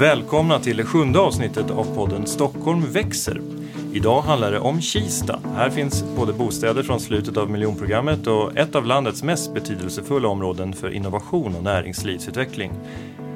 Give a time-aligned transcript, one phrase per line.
[0.00, 3.40] Välkomna till det sjunde avsnittet av podden Stockholm växer.
[3.92, 5.40] Idag handlar det om Kista.
[5.54, 10.72] Här finns både bostäder från slutet av miljonprogrammet och ett av landets mest betydelsefulla områden
[10.72, 12.72] för innovation och näringslivsutveckling.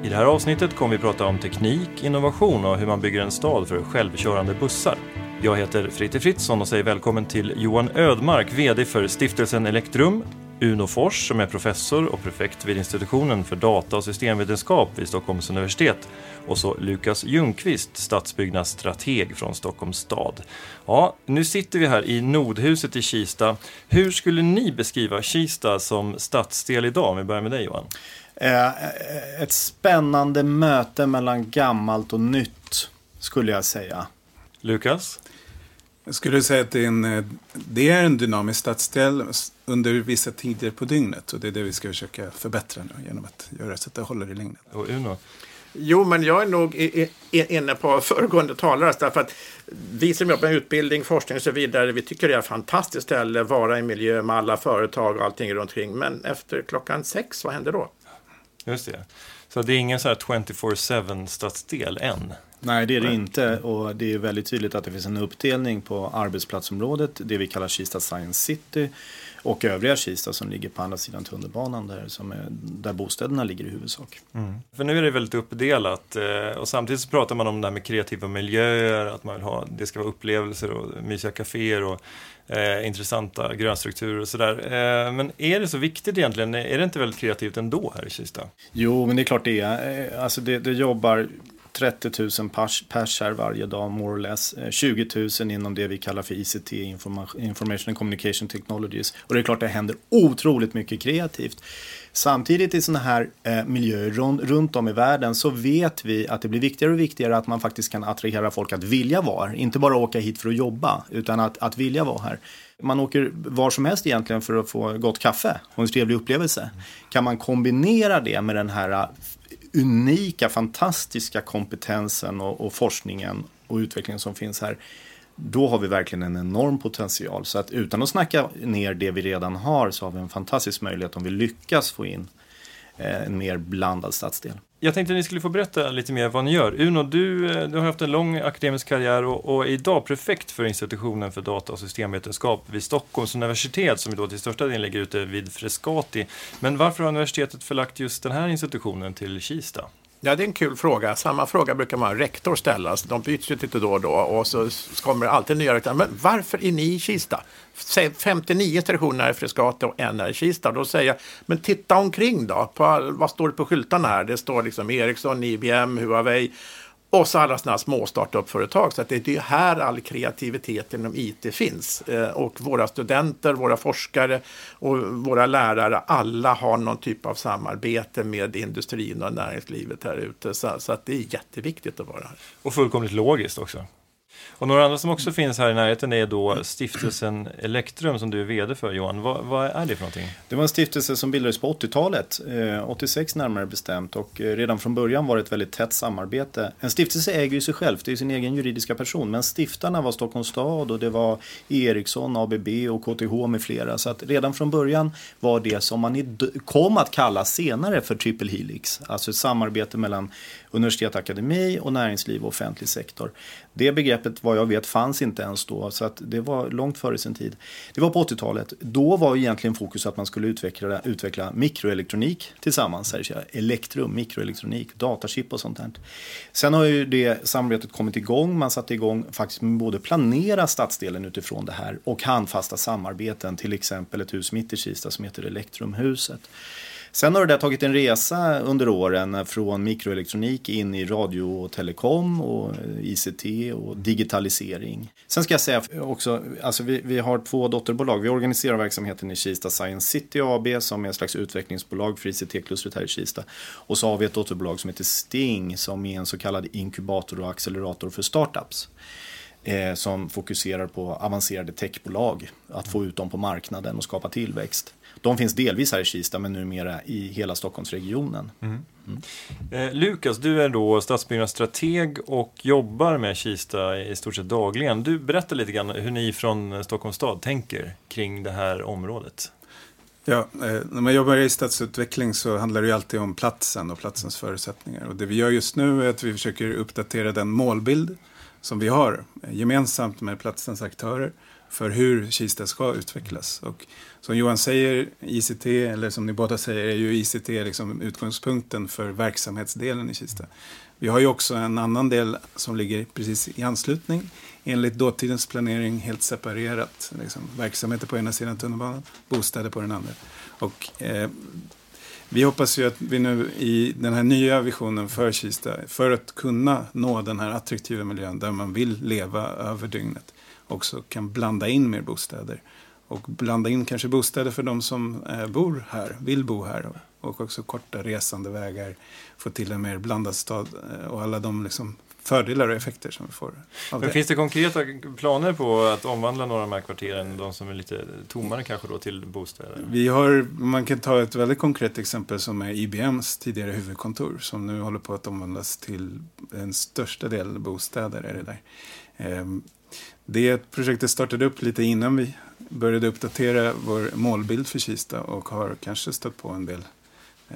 [0.03, 3.31] I det här avsnittet kommer vi prata om teknik, innovation och hur man bygger en
[3.31, 4.95] stad för självkörande bussar.
[5.41, 10.23] Jag heter Fritte Fritzson och säger välkommen till Johan Ödmark, VD för stiftelsen Elektrum,
[10.61, 15.49] Uno Fors som är professor och prefekt vid institutionen för data och systemvetenskap vid Stockholms
[15.49, 16.07] universitet
[16.47, 20.41] och så Lukas Ljungqvist, stadsbyggnadsstrateg från Stockholms stad.
[20.85, 23.57] Ja, nu sitter vi här i Nordhuset i Kista.
[23.89, 27.11] Hur skulle ni beskriva Kista som stadsdel idag?
[27.11, 27.85] Om vi börjar med dig Johan.
[28.35, 28.67] Eh,
[29.41, 34.07] ett spännande möte mellan gammalt och nytt skulle jag säga.
[34.61, 35.19] Lukas?
[36.03, 39.23] Jag skulle säga att det är en, eh, det är en dynamisk stadsdel
[39.65, 41.33] under vissa tider på dygnet.
[41.33, 44.01] Och det är det vi ska försöka förbättra nu genom att göra så att det
[44.01, 44.57] håller i längden.
[44.71, 45.17] Och Uno?
[45.77, 46.75] Jo, men jag är nog
[47.31, 48.93] inne på föregående talare.
[48.99, 49.33] Därför att
[49.91, 53.03] vi som jobbar med utbildning, forskning och så vidare, vi tycker det är ett fantastiskt
[53.03, 55.91] ställe, vara i miljö med alla företag och allting runt omkring.
[55.91, 57.91] Men efter klockan sex, vad händer då?
[58.65, 59.05] Just det.
[59.49, 62.33] Så det är ingen så här 24-7 stadsdel än?
[62.59, 63.57] Nej, det är det inte.
[63.57, 67.67] Och det är väldigt tydligt att det finns en uppdelning på arbetsplatsområdet, det vi kallar
[67.67, 68.89] Kista Science City
[69.45, 73.65] och övriga Kista som ligger på andra sidan tunnelbanan där, som är, där bostäderna ligger
[73.65, 74.19] i huvudsak.
[74.33, 74.53] Mm.
[74.73, 77.73] För nu är det väldigt uppdelat eh, och samtidigt så pratar man om det här
[77.73, 82.01] med kreativa miljöer, att man vill ha, det ska vara upplevelser och mysiga kaféer och
[82.47, 84.59] eh, intressanta grönstrukturer och sådär.
[84.63, 86.55] Eh, men är det så viktigt egentligen?
[86.55, 88.41] Är det inte väldigt kreativt ändå här i Kista?
[88.71, 90.11] Jo, men det är klart det är.
[90.13, 91.27] Eh, alltså det, det jobbar
[91.75, 94.53] 30 000 pers, pers här varje dag, more or less.
[94.53, 96.73] Eh, 20 000 inom det vi kallar för ICT,
[97.37, 99.13] Information and Communication Technologies.
[99.21, 101.63] Och det är klart det händer otroligt mycket kreativt.
[102.13, 104.09] Samtidigt i sådana här eh, miljöer
[104.45, 107.59] runt om i världen så vet vi att det blir viktigare och viktigare att man
[107.59, 109.55] faktiskt kan attrahera folk att vilja vara här.
[109.55, 112.39] Inte bara åka hit för att jobba, utan att, att vilja vara här.
[112.81, 116.69] Man åker var som helst egentligen för att få gott kaffe och en trevlig upplevelse.
[117.09, 119.07] Kan man kombinera det med den här
[119.75, 124.77] unika, fantastiska kompetensen och, och, forskningen och utvecklingen som finns här.
[125.35, 127.45] Då har vi verkligen en enorm potential.
[127.45, 130.81] Så att utan att snacka ner det vi redan har så har vi en fantastisk
[130.81, 132.27] möjlighet om vi lyckas få in
[132.97, 134.59] eh, en mer blandad stadsdel.
[134.85, 136.81] Jag tänkte att ni skulle få berätta lite mer vad ni gör.
[136.81, 140.51] Uno, du, eh, du har haft en lång akademisk karriär och, och är idag prefekt
[140.51, 144.99] för institutionen för data och systemvetenskap vid Stockholms universitet som då till största delen ligger
[144.99, 146.27] ute vid Frescati.
[146.59, 149.85] Men varför har universitetet förlagt just den här institutionen till Kista?
[150.19, 151.15] Ja, det är en kul fråga.
[151.15, 152.95] Samma fråga brukar man rektor ställa.
[153.07, 154.69] De byts ju lite då och då och så
[155.03, 155.95] kommer det alltid nya rektorer.
[155.95, 157.43] Men varför är ni i Kista?
[158.17, 160.71] 59 stationer i Frescati och en är i Kista.
[160.71, 161.15] Då säger jag,
[161.45, 162.71] men titta omkring då.
[162.73, 164.23] På, vad står det på skyltarna här?
[164.23, 166.51] Det står liksom Ericsson, IBM, Huawei
[167.09, 168.93] och så alla sådana små startup-företag.
[168.93, 172.01] Så att det är här all kreativitet inom IT finns.
[172.01, 174.41] Eh, och våra studenter, våra forskare
[174.73, 180.53] och våra lärare, alla har någon typ av samarbete med industrin och näringslivet här ute.
[180.53, 182.37] Så, så att det är jätteviktigt att vara här.
[182.61, 183.85] Och fullkomligt logiskt också.
[184.51, 188.41] Och några andra som också finns här i närheten är då stiftelsen Elektrum som du
[188.41, 189.21] är VD för Johan.
[189.21, 190.27] Vad, vad är det för någonting?
[190.49, 192.39] Det var en stiftelse som bildades på 80-talet,
[192.87, 196.73] 86 eh, närmare bestämt och eh, redan från början var det ett väldigt tätt samarbete.
[196.79, 200.11] En stiftelse äger ju sig själv, det är sin egen juridiska person, men stiftarna var
[200.11, 201.37] Stockholms stad och det var
[201.69, 203.97] Ericsson, ABB och KTH med flera.
[203.97, 208.51] Så att redan från början var det som man kom att kalla senare för Triple
[208.51, 210.31] Helix, alltså ett samarbete mellan
[210.71, 213.31] universitet, akademi och näringsliv och offentlig sektor.
[213.77, 217.17] Det begreppet vad jag vet fanns inte ens då, så att det var långt före
[217.17, 217.55] sin tid.
[217.93, 218.73] Det var på 80-talet.
[218.79, 223.15] Då var egentligen fokus att man skulle utveckla, utveckla mikroelektronik tillsammans.
[223.51, 225.91] Elektrum, mikroelektronik, datachip och sånt där.
[226.51, 228.57] Sen har ju det samarbetet kommit igång.
[228.57, 233.73] Man satte igång faktiskt med både planera stadsdelen utifrån det här och handfasta samarbeten, till
[233.73, 236.49] exempel ett hus mitt i Kista som heter Elektrumhuset.
[237.15, 241.41] Sen har det där tagit en resa under åren eh, från mikroelektronik in i radio
[241.41, 245.13] och telekom och eh, ICT och digitalisering.
[245.27, 248.19] Sen ska jag säga också, alltså vi, vi har två dotterbolag.
[248.19, 252.95] Vi organiserar verksamheten i Kista Science City AB som är ett slags utvecklingsbolag för ICT-klustret
[252.95, 253.43] här i Kista.
[253.59, 257.39] Och så har vi ett dotterbolag som heter Sting som är en så kallad inkubator
[257.39, 258.89] och accelerator för startups
[259.63, 264.93] eh, som fokuserar på avancerade techbolag, att få ut dem på marknaden och skapa tillväxt.
[265.25, 268.51] De finns delvis här i Kista men numera i hela Stockholmsregionen.
[268.59, 268.85] Mm.
[269.07, 269.21] Mm.
[269.71, 275.03] Eh, Lukas, du är då stadsbyggnadsstrateg och jobbar med Kista i stort sett dagligen.
[275.03, 279.51] Du berättar lite grann hur ni från Stockholms stad tänker kring det här området.
[280.25, 283.99] Ja, eh, när man jobbar i stadsutveckling så handlar det ju alltid om platsen och
[283.99, 285.05] platsens förutsättningar.
[285.05, 288.17] Och det vi gör just nu är att vi försöker uppdatera den målbild
[288.61, 291.31] som vi har gemensamt med platsens aktörer
[291.69, 293.59] för hur Kista ska utvecklas.
[293.63, 293.85] Och
[294.21, 299.09] som Johan säger, ICT, eller som ni båda säger, är ju ICT liksom utgångspunkten för
[299.09, 300.45] verksamhetsdelen i Kista.
[300.99, 304.29] Vi har ju också en annan del som ligger precis i anslutning,
[304.63, 307.11] enligt dåtidens planering helt separerat.
[307.21, 310.11] Liksom, verksamheter på ena sidan tunnelbanan, bostäder på den andra.
[310.47, 311.29] Och, eh,
[312.29, 316.35] vi hoppas ju att vi nu i den här nya visionen för Kista, för att
[316.35, 320.33] kunna nå den här attraktiva miljön där man vill leva över dygnet,
[320.67, 322.61] också kan blanda in mer bostäder.
[323.07, 326.89] Och blanda in kanske bostäder för de som eh, bor här, vill bo här.
[327.21, 328.95] Och också korta resande vägar,
[329.37, 330.67] få till en mer blandad stad
[330.99, 331.95] eh, och alla de liksom
[332.25, 333.51] fördelar och effekter som vi får
[333.91, 334.09] Men det.
[334.09, 334.79] Finns det konkreta
[335.17, 338.87] planer på att omvandla några av de här kvarteren, de som är lite tommare kanske
[338.87, 339.85] då, till bostäder?
[339.87, 344.67] Vi har, man kan ta ett väldigt konkret exempel som är IBMs tidigare huvudkontor som
[344.67, 346.19] nu håller på att omvandlas till
[346.53, 348.23] en största del bostäder.
[348.23, 348.61] Är det där.
[350.25, 355.75] Det projektet startade upp lite innan vi började uppdatera vår målbild för Kista och har
[355.79, 356.83] kanske stött på en del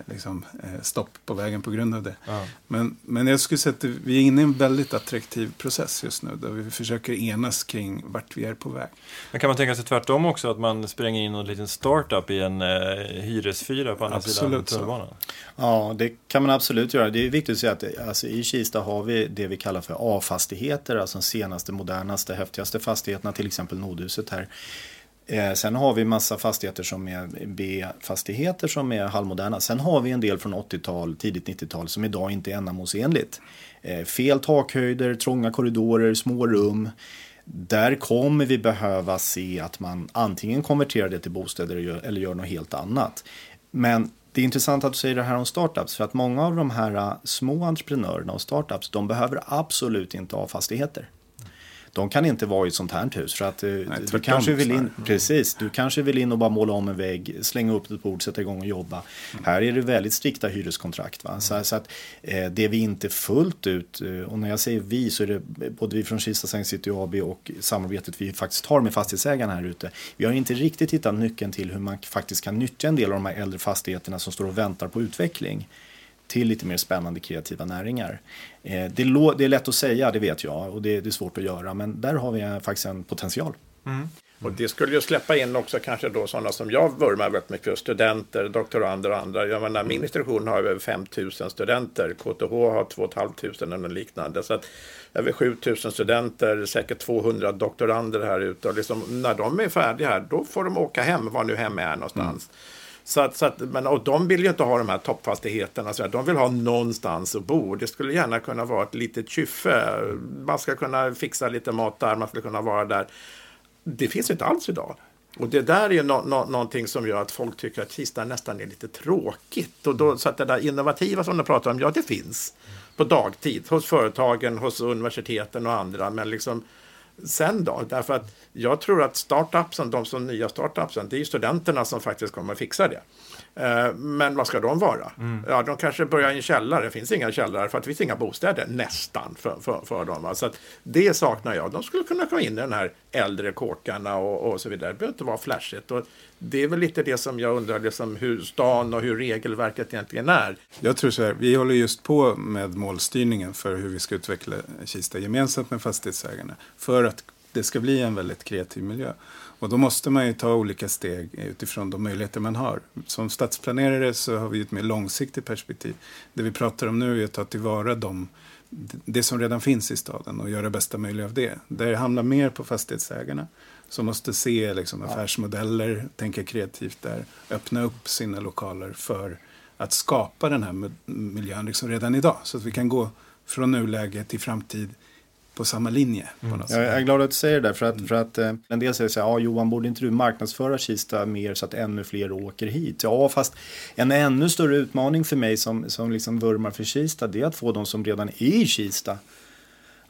[0.05, 2.15] liksom, eh, stopp på vägen på grund av det.
[2.27, 2.45] Ja.
[2.67, 6.23] Men, men jag skulle säga att vi är inne i en väldigt attraktiv process just
[6.23, 8.87] nu där vi försöker enas kring vart vi är på väg.
[9.31, 12.39] Men kan man tänka sig tvärtom också att man spränger in en liten startup i
[12.39, 12.67] en eh,
[13.21, 15.07] hyresfyra på andra absolut sidan tunnelbanan?
[15.55, 17.09] Ja, det kan man absolut göra.
[17.09, 20.17] Det är viktigt att säga att alltså, i Kista har vi det vi kallar för
[20.17, 24.47] A-fastigheter, alltså de senaste, modernaste, häftigaste fastigheterna, till exempel Nordhuset här
[25.31, 29.59] Eh, sen har vi massa fastigheter som är B-fastigheter som är halvmoderna.
[29.59, 33.41] Sen har vi en del från 80-tal, tidigt 90-tal som idag inte är ändamålsenligt.
[33.81, 36.89] Eh, fel takhöjder, trånga korridorer, små rum.
[37.45, 42.47] Där kommer vi behöva se att man antingen konverterar det till bostäder eller gör något
[42.47, 43.23] helt annat.
[43.71, 46.55] Men det är intressant att du säger det här om startups för att många av
[46.55, 51.09] de här eh, små entreprenörerna och startups de behöver absolut inte ha fastigheter
[51.93, 53.33] de kan inte vara i ett sånt här hus.
[53.33, 56.49] För att eh, Nej, du, kanske vill in, precis, du kanske vill in och bara
[56.49, 59.03] måla om en vägg, slänga upp ett bord, sätta igång och jobba.
[59.33, 59.45] Mm.
[59.45, 61.23] Här är det väldigt strikta hyreskontrakt.
[61.23, 61.39] Va?
[61.39, 61.91] Så, så att
[62.21, 65.69] eh, det vi inte fullt ut, eh, och när jag säger vi så är det
[65.69, 69.63] både vi från Kista Science City AB och samarbetet vi faktiskt har med fastighetsägarna här
[69.63, 69.91] ute.
[70.17, 73.13] Vi har inte riktigt hittat nyckeln till hur man faktiskt kan nyttja en del av
[73.13, 75.67] de här äldre fastigheterna som står och väntar på utveckling
[76.29, 78.21] till lite mer spännande kreativa näringar.
[78.63, 81.11] Eh, det, är det är lätt att säga, det vet jag, och det, det är
[81.11, 83.53] svårt att göra, men där har vi faktiskt en potential.
[83.85, 84.07] Mm.
[84.41, 87.65] Och det skulle ju släppa in också kanske då sådana som jag vurmar väldigt mycket
[87.65, 89.45] för, studenter, doktorander och andra.
[89.45, 94.43] Jag menar, min institution har över 5 000 studenter, KTH har 2 500 eller liknande.
[94.43, 94.65] Så att
[95.13, 98.67] över 7 000 studenter, säkert 200 doktorander här ute.
[98.67, 101.79] Och liksom, när de är färdiga här, då får de åka hem, var nu hem
[101.79, 102.49] är någonstans.
[102.49, 102.57] Mm.
[103.09, 105.93] Så att, så att, men, och de vill ju inte ha de här toppfastigheterna.
[105.93, 107.75] Så de vill ha någonstans att bo.
[107.75, 110.01] Det skulle gärna kunna vara ett litet kyffe.
[110.45, 113.07] Man ska kunna fixa lite mat där, man skulle kunna vara där.
[113.83, 114.95] Det finns inte alls idag.
[115.37, 118.61] Och det där är no, no, någonting som gör att folk tycker att Kista nästan
[118.61, 119.87] är lite tråkigt.
[119.87, 122.53] Och då, så att det där innovativa som de pratar om, ja det finns.
[122.95, 126.09] På dagtid, hos företagen, hos universiteten och andra.
[126.09, 126.63] Men liksom
[127.25, 127.81] sen då?
[127.89, 132.33] Därför att jag tror att startupsen, de som nya startupsen, det är studenterna som faktiskt
[132.33, 133.01] kommer att fixa det.
[133.55, 135.11] Eh, men vad ska de vara?
[135.17, 135.45] Mm.
[135.47, 136.85] Ja, de kanske börjar i en källare.
[136.85, 140.35] Det finns inga källare för att det finns inga bostäder nästan för, för, för dem.
[140.35, 140.49] Så
[140.83, 141.71] det saknar jag.
[141.71, 144.91] De skulle kunna komma in i den här äldre kåkarna och, och så vidare.
[144.91, 145.91] Det behöver inte vara flashigt.
[145.91, 146.05] Och
[146.39, 150.29] det är väl lite det som jag undrar, liksom hur stan och hur regelverket egentligen
[150.29, 150.57] är.
[150.79, 154.55] Jag tror så här, vi håller just på med målstyrningen för hur vi ska utveckla
[154.85, 156.55] Kista gemensamt med fastighetsägarna.
[156.77, 159.13] För att det ska bli en väldigt kreativ miljö.
[159.59, 162.79] Och då måste man ju ta olika steg utifrån de möjligheter man har.
[163.05, 165.93] Som stadsplanerare så har vi ett mer långsiktigt perspektiv.
[166.33, 168.27] Det vi pratar om nu är att ta tillvara de,
[169.05, 171.59] det som redan finns i staden och göra bästa möjliga av det.
[171.67, 173.47] Det handlar mer på fastighetsägarna
[173.89, 179.39] som måste se liksom, affärsmodeller, tänka kreativt där, öppna upp sina lokaler för
[179.77, 182.37] att skapa den här miljön liksom redan idag.
[182.43, 183.09] Så att vi kan gå
[183.45, 184.89] från nuläge till framtid
[185.59, 186.27] på samma linje.
[186.41, 186.61] Mm.
[186.69, 189.09] jag är glad att du säger det, för att, för att eh, en del säger
[189.09, 192.67] så här, ja Johan, borde inte du marknadsföra Kista mer så att ännu fler åker
[192.67, 193.03] hit?
[193.03, 193.55] Ja, fast
[193.95, 197.55] en ännu större utmaning för mig som, som liksom vurmar för Kista, det är att
[197.55, 199.17] få de som redan är i Kista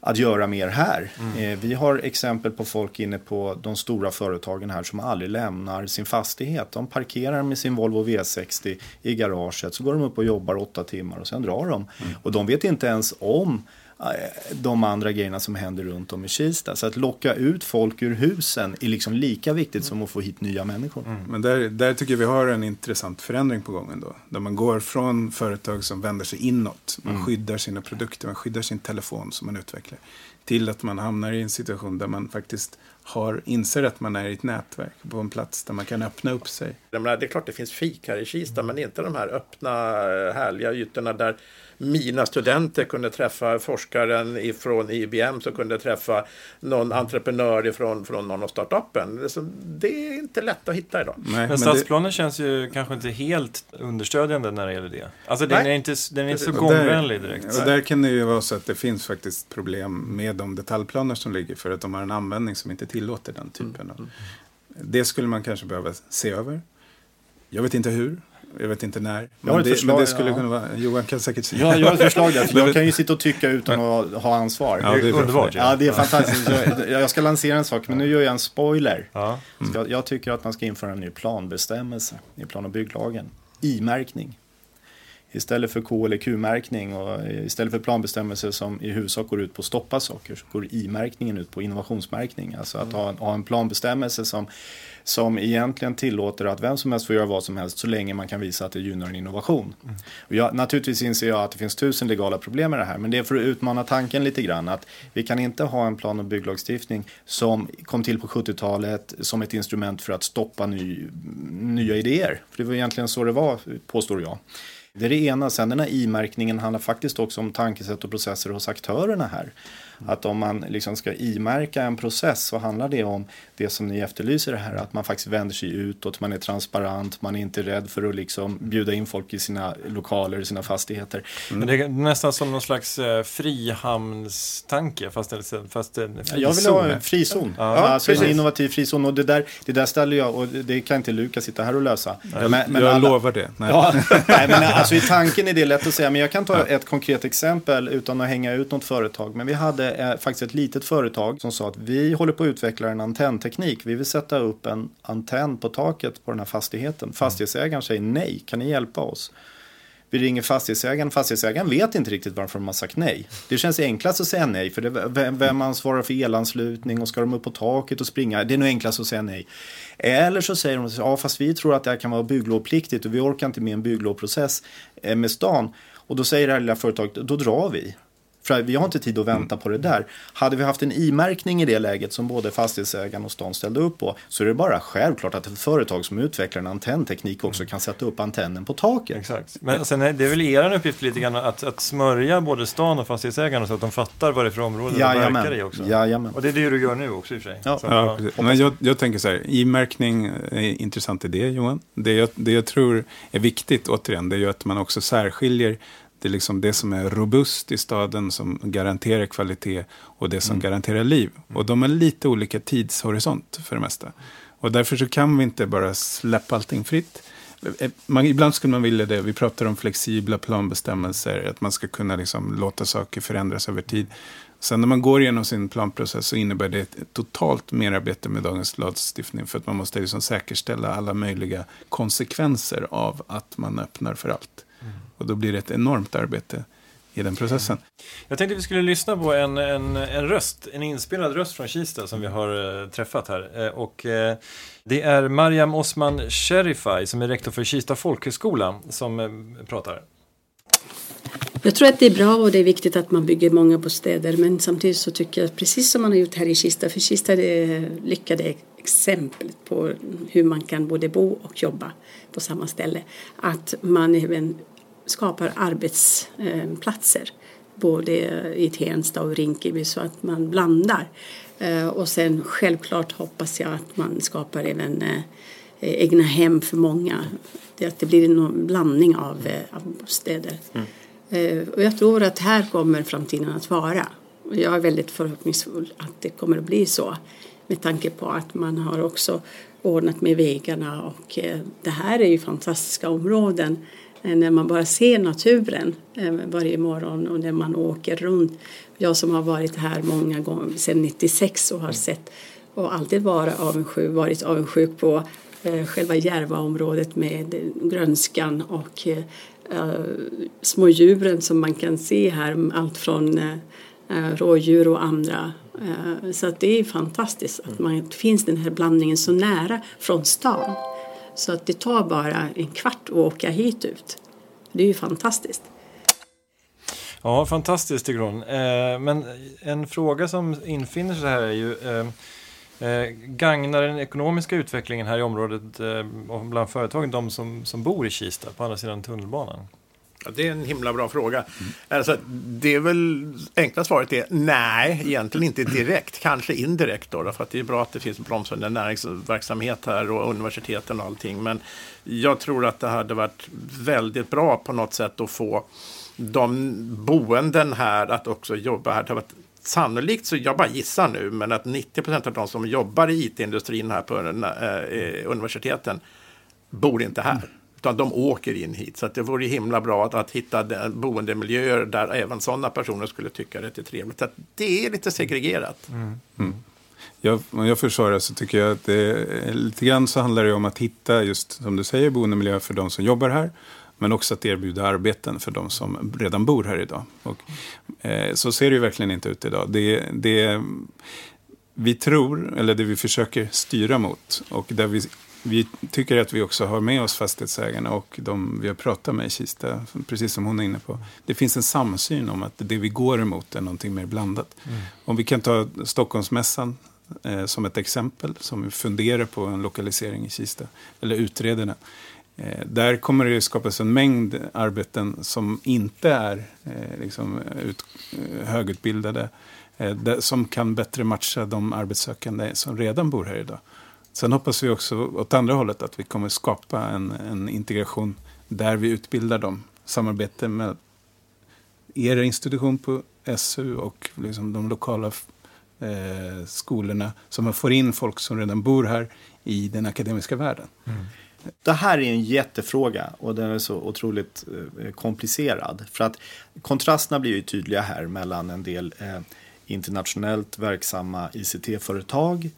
[0.00, 1.10] att göra mer här.
[1.20, 1.52] Mm.
[1.52, 5.86] Eh, vi har exempel på folk inne på de stora företagen här som aldrig lämnar
[5.86, 6.72] sin fastighet.
[6.72, 10.84] De parkerar med sin Volvo V60 i garaget, så går de upp och jobbar åtta
[10.84, 11.86] timmar och sen drar de.
[12.02, 12.14] Mm.
[12.22, 13.62] Och de vet inte ens om
[14.52, 16.76] de andra grejerna som händer runt om i Kista.
[16.76, 20.40] Så att locka ut folk ur husen är liksom lika viktigt som att få hit
[20.40, 21.06] nya människor.
[21.06, 21.24] Mm.
[21.24, 24.16] Men där, där tycker jag vi har en intressant förändring på gång ändå.
[24.28, 27.26] Där man går från företag som vänder sig inåt, man mm.
[27.26, 29.98] skyddar sina produkter, man skyddar sin telefon som man utvecklar.
[30.44, 34.28] Till att man hamnar i en situation där man faktiskt har, inser att man är
[34.28, 36.76] i ett nätverk på en plats där man kan öppna upp sig.
[36.90, 39.70] det är klart det finns fik här i Kista men inte de här öppna
[40.32, 41.36] härliga ytorna där
[41.82, 46.24] mina studenter kunde träffa forskaren ifrån IBM som kunde träffa
[46.60, 49.28] någon entreprenör ifrån från någon av startupen.
[49.62, 51.14] Det är inte lätt att hitta idag.
[51.18, 52.12] Nej, men stadsplanen det...
[52.12, 55.08] känns ju kanske inte helt understödjande när det gäller det.
[55.26, 55.72] Alltså den Nej.
[55.72, 57.44] är inte, den är inte så gångvänlig direkt.
[57.44, 61.14] Och där kan det ju vara så att det finns faktiskt problem med de detaljplaner
[61.14, 63.90] som ligger för att de har en användning som inte tillåter den typen mm.
[63.90, 64.08] av...
[64.68, 66.60] Det skulle man kanske behöva se över.
[67.48, 68.20] Jag vet inte hur.
[68.58, 69.28] Jag vet inte när.
[69.40, 70.36] Men, det, förslag, men det, skulle ja.
[70.36, 70.62] kunna vara...
[70.76, 71.62] Johan kan säkert säga.
[71.62, 72.48] Ja, jag har ett förslag där.
[72.58, 74.80] jag kan ju sitta och tycka utan att ha ansvar.
[74.82, 75.54] Ja, det är underbart.
[75.54, 76.50] Ja, det är fantastiskt.
[76.88, 79.08] Jag, jag, ska lansera en sak, men nu gör jag en spoiler.
[79.12, 79.38] Ja.
[79.60, 79.90] Mm.
[79.90, 83.30] Jag tycker att man ska införa en ny planbestämmelse i plan och bygglagen.
[83.60, 84.39] I-märkning.
[85.32, 89.60] Istället för K eller Q-märkning och istället för planbestämmelser som i huvudsak går ut på
[89.60, 92.54] att stoppa saker så går I-märkningen ut på innovationsmärkning.
[92.54, 94.46] Alltså att ha en, ha en planbestämmelse som
[95.04, 98.28] som egentligen tillåter att vem som helst får göra vad som helst så länge man
[98.28, 99.74] kan visa att det gynnar en innovation.
[99.84, 99.96] Mm.
[100.20, 103.10] Och jag, naturligtvis inser jag att det finns tusen legala problem med det här men
[103.10, 106.18] det är för att utmana tanken lite grann att vi kan inte ha en plan
[106.18, 111.06] och bygglagstiftning som kom till på 70-talet som ett instrument för att stoppa ny,
[111.50, 112.42] nya idéer.
[112.50, 114.38] För det var egentligen så det var, påstår jag.
[114.92, 115.50] Det är det ena.
[115.50, 119.52] Sen den här i-märkningen handlar faktiskt också om tankesätt och processer hos aktörerna här.
[120.06, 123.24] Att om man liksom ska imärka en process så handlar det om
[123.56, 127.36] det som ni efterlyser här, att man faktiskt vänder sig utåt, man är transparent, man
[127.36, 131.24] är inte rädd för att liksom bjuda in folk i sina lokaler, i sina fastigheter.
[131.50, 131.66] Mm.
[131.66, 135.34] Det är nästan som någon slags eh, frihamnstanke, fast,
[135.68, 136.40] fast en frizon.
[136.40, 138.24] Jag vill ha en frizon, ja, ja, alltså precis.
[138.24, 139.04] en innovativ frizon.
[139.04, 141.82] Och det där, det där ställer jag, och det kan inte Lukas sitta här och
[141.82, 142.16] lösa.
[142.22, 143.50] Men, men jag alla, lovar det.
[143.56, 143.70] Nej.
[143.70, 143.94] Ja,
[144.28, 146.86] nej, men alltså i tanken är det lätt att säga, men jag kan ta ett
[146.86, 149.36] konkret exempel utan att hänga ut något företag.
[149.36, 152.48] Men vi hade eh, faktiskt ett litet företag som sa att vi håller på att
[152.48, 153.86] utveckla en antennteknik.
[153.86, 157.12] Vi vill sätta upp en antenn på taket på den här fastigheten.
[157.12, 159.32] Fastighetsägaren säger nej, kan ni hjälpa oss?
[160.10, 161.10] Vi ringer fastighetsägaren.
[161.10, 163.28] Fastighetsägaren vet inte riktigt varför de har sagt nej.
[163.48, 164.70] Det känns enklast att säga nej.
[164.70, 168.44] För det, vem ansvarar för elanslutning och ska de upp på taket och springa?
[168.44, 169.46] Det är nog enklast att säga nej.
[169.98, 173.14] Eller så säger de ja fast vi tror att det här kan vara bygglovpliktigt och
[173.14, 174.62] vi orkar inte med en bygglovprocess
[175.02, 175.74] eh, med stan.
[175.94, 177.96] Och då säger det här lilla företaget, då drar vi.
[178.42, 180.06] För vi har inte tid att vänta på det där.
[180.32, 183.98] Hade vi haft en i-märkning i det läget som både fastighetsägaren och stan ställde upp
[183.98, 187.80] på så är det bara självklart att ett företag som utvecklar en antennteknik också kan
[187.80, 189.16] sätta upp antennen på taket.
[189.16, 189.56] Exakt.
[189.60, 193.06] Men sen är det väl er uppgift lite grann att, att smörja både stan och
[193.06, 195.82] fastighetsägarna så att de fattar vad det är för område de verkar i också.
[195.86, 196.34] Jajamän.
[196.34, 197.60] Och det är det du gör nu också i och för sig.
[197.64, 197.78] Ja.
[197.78, 198.42] Så, ja, ja.
[198.42, 201.80] Men jag, jag tänker så här, i-märkning är en intressant idé Johan.
[201.94, 205.78] Det jag, det jag tror är viktigt återigen, det är ju att man också särskiljer
[206.20, 210.54] det är liksom det som är robust i staden som garanterar kvalitet och det som
[210.54, 210.62] mm.
[210.62, 211.30] garanterar liv.
[211.54, 214.12] Och de har lite olika tidshorisont för det mesta.
[214.60, 217.22] Och därför så kan vi inte bara släppa allting fritt.
[217.78, 219.20] Eh, man, ibland skulle man vilja det.
[219.20, 221.46] Vi pratar om flexibla planbestämmelser.
[221.50, 224.06] Att man ska kunna liksom låta saker förändras över tid.
[224.60, 228.78] Sen när man går igenom sin planprocess så innebär det ett totalt merarbete med dagens
[228.78, 229.46] lagstiftning.
[229.46, 234.64] För att man måste liksom säkerställa alla möjliga konsekvenser av att man öppnar för allt.
[235.16, 236.64] Och då blir det ett enormt arbete
[237.14, 237.78] i den processen.
[238.28, 242.06] Jag tänkte vi skulle lyssna på en, en, en röst, en inspelad röst från Kista
[242.06, 243.64] som vi har eh, träffat här.
[243.64, 244.36] Eh, och eh,
[244.84, 250.02] det är Mariam Osman Sherifai som är rektor för Kista folkhögskola som pratar.
[251.62, 254.36] Jag tror att det är bra och det är viktigt att man bygger många bostäder
[254.36, 257.32] men samtidigt så tycker jag precis som man har gjort här i Kista, för Kista
[257.32, 259.92] är det lyckade exempel på
[260.30, 261.92] hur man kan både bo och jobba
[262.32, 263.02] på samma ställe.
[263.36, 264.58] Att man även
[265.10, 267.30] skapar arbetsplatser
[267.80, 268.12] både
[268.56, 271.08] i Tensta och Rinkeby så att man blandar.
[271.58, 275.20] Eh, och sen självklart hoppas jag att man skapar även eh,
[275.80, 277.24] egna hem för många.
[277.86, 280.58] Att det blir en blandning av, eh, av bostäder.
[280.72, 280.86] Mm.
[281.74, 284.06] Och jag tror att här kommer framtiden att vara.
[284.52, 287.16] Jag är väldigt förhoppningsfull att det kommer att bli så
[287.66, 289.40] med tanke på att man har också
[289.82, 291.38] ordnat med vägarna och
[291.82, 293.78] det här är ju fantastiska områden
[294.22, 298.58] Eh, när man bara ser naturen eh, varje morgon och när man åker runt.
[298.98, 302.30] Jag som har varit här många gånger sedan 96 och har sett
[302.74, 305.22] och alltid varit avundsjuk, varit avundsjuk på
[305.62, 309.08] eh, själva Järvaområdet med grönskan och
[310.62, 312.70] små djuren som man kan se här.
[312.74, 313.40] Allt från
[314.34, 315.52] rådjur och andra.
[316.32, 320.76] Så att det är fantastiskt att man finns den här blandningen så nära från stan.
[321.34, 324.16] Så att det tar bara en kvart att åka hit ut.
[324.72, 325.62] Det är ju fantastiskt.
[327.22, 328.42] Ja, fantastiskt tycker hon.
[328.42, 329.24] Eh, men
[329.60, 332.06] en fråga som infinner sig här är ju eh,
[332.88, 337.82] eh, Gagnar den ekonomiska utvecklingen här i området eh, och bland företagen de som, som
[337.82, 339.66] bor i Kista på andra sidan tunnelbanan?
[340.24, 341.38] Ja, det är en himla bra fråga.
[341.38, 341.72] Mm.
[341.88, 347.44] Alltså, det är väl enkla svaret är nej, egentligen inte direkt, kanske indirekt då, för
[347.44, 351.42] att det är bra att det finns bromsande näringsverksamhet här och universiteten och allting.
[351.42, 351.60] Men
[352.04, 353.48] jag tror att det hade varit
[353.80, 355.64] väldigt bra på något sätt att få
[356.16, 356.74] de
[357.04, 359.02] boenden här att också jobba här.
[359.02, 362.48] Det har varit Sannolikt så, jag bara gissar nu, men att 90 procent av de
[362.48, 366.00] som jobbar i it-industrin här på eh, eh, universiteten
[366.70, 367.42] bor inte här.
[367.80, 368.96] Utan de åker in hit.
[368.96, 373.60] Så det vore himla bra att, att hitta boendemiljöer där även sådana personer skulle tycka
[373.60, 374.22] det är trevligt.
[374.22, 375.88] Att det är lite segregerat.
[375.88, 376.20] Mm.
[376.38, 376.54] Mm.
[377.20, 380.64] Jag, om jag försvarar så tycker jag att det lite grann så handlar det om
[380.64, 383.50] att hitta just som du säger boendemiljöer för de som jobbar här.
[383.98, 387.02] Men också att erbjuda arbeten för de som redan bor här idag.
[387.22, 387.38] Och,
[388.06, 389.70] eh, så ser det ju verkligen inte ut idag.
[389.70, 390.62] Det, det
[391.74, 395.02] vi tror, eller det vi försöker styra mot och där vi
[395.42, 399.26] vi tycker att vi också har med oss fastighetsägarna och de vi har pratat med
[399.26, 400.98] i Kista, precis som hon är inne på.
[401.26, 404.56] Det finns en samsyn om att det vi går emot är någonting mer blandat.
[404.64, 404.80] Mm.
[405.04, 406.78] Om vi kan ta Stockholmsmässan
[407.22, 410.64] eh, som ett exempel, som vi funderar på en lokalisering i Kista,
[411.00, 411.74] eller utreder den.
[412.36, 418.46] Eh, där kommer det skapas en mängd arbeten som inte är eh, liksom, ut, eh,
[418.46, 419.28] högutbildade,
[419.76, 423.58] eh, som kan bättre matcha de arbetssökande som redan bor här idag.
[424.12, 428.16] Sen hoppas vi också åt andra hållet att vi kommer skapa en, en integration
[428.48, 429.64] där vi utbildar dem.
[429.84, 430.76] Samarbete med
[431.94, 433.02] er institution på
[433.36, 435.06] SU och liksom de lokala
[435.78, 437.12] eh, skolorna.
[437.28, 439.08] Så man får in folk som redan bor här
[439.44, 440.66] i den akademiska världen.
[440.84, 441.04] Mm.
[441.62, 444.44] Det här är en jättefråga och den är så otroligt
[444.80, 445.84] eh, komplicerad.
[445.92, 446.16] För att
[446.62, 449.20] kontrasterna blir ju tydliga här mellan en del eh,
[449.66, 452.50] internationellt verksamma ICT-företag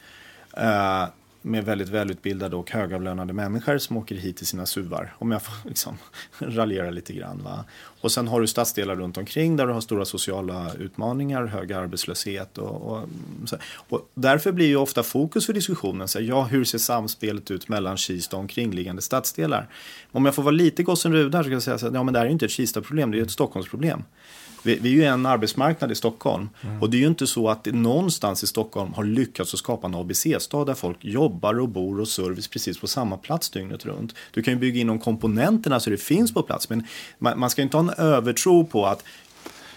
[0.57, 1.07] eh,
[1.43, 5.15] med väldigt välutbildade och högavlönade människor som åker hit i sina suvar.
[5.19, 5.99] Om jag får liksom
[6.39, 7.43] raljera lite grann.
[7.45, 7.65] Va?
[8.01, 12.59] Och sen har du stadsdelar runt omkring där du har stora sociala utmaningar, hög arbetslöshet.
[12.59, 13.09] Och, och,
[13.89, 17.69] och därför blir ju ofta fokus för diskussionen så här, ja, hur ser samspelet ut
[17.69, 19.69] mellan Kista och omkringliggande stadsdelar?
[20.13, 22.19] Om jag får vara lite gossen Rudar så kan jag säga att ja, men det
[22.21, 24.03] här är inte ett Kista-problem, det är ett Stockholmsproblem.
[24.63, 26.49] Vi, vi är ju en arbetsmarknad i Stockholm.
[26.63, 26.83] Mm.
[26.83, 29.95] Och det är ju inte så att någonstans i Stockholm har lyckats att skapa en
[29.95, 34.15] ABC-stad där folk jobbar och bor och service precis på samma plats dygnet runt.
[34.31, 36.71] Du kan ju bygga in de komponenterna så det finns på plats.
[36.71, 36.87] Men
[37.19, 39.05] man, man ska inte ha en övertro på att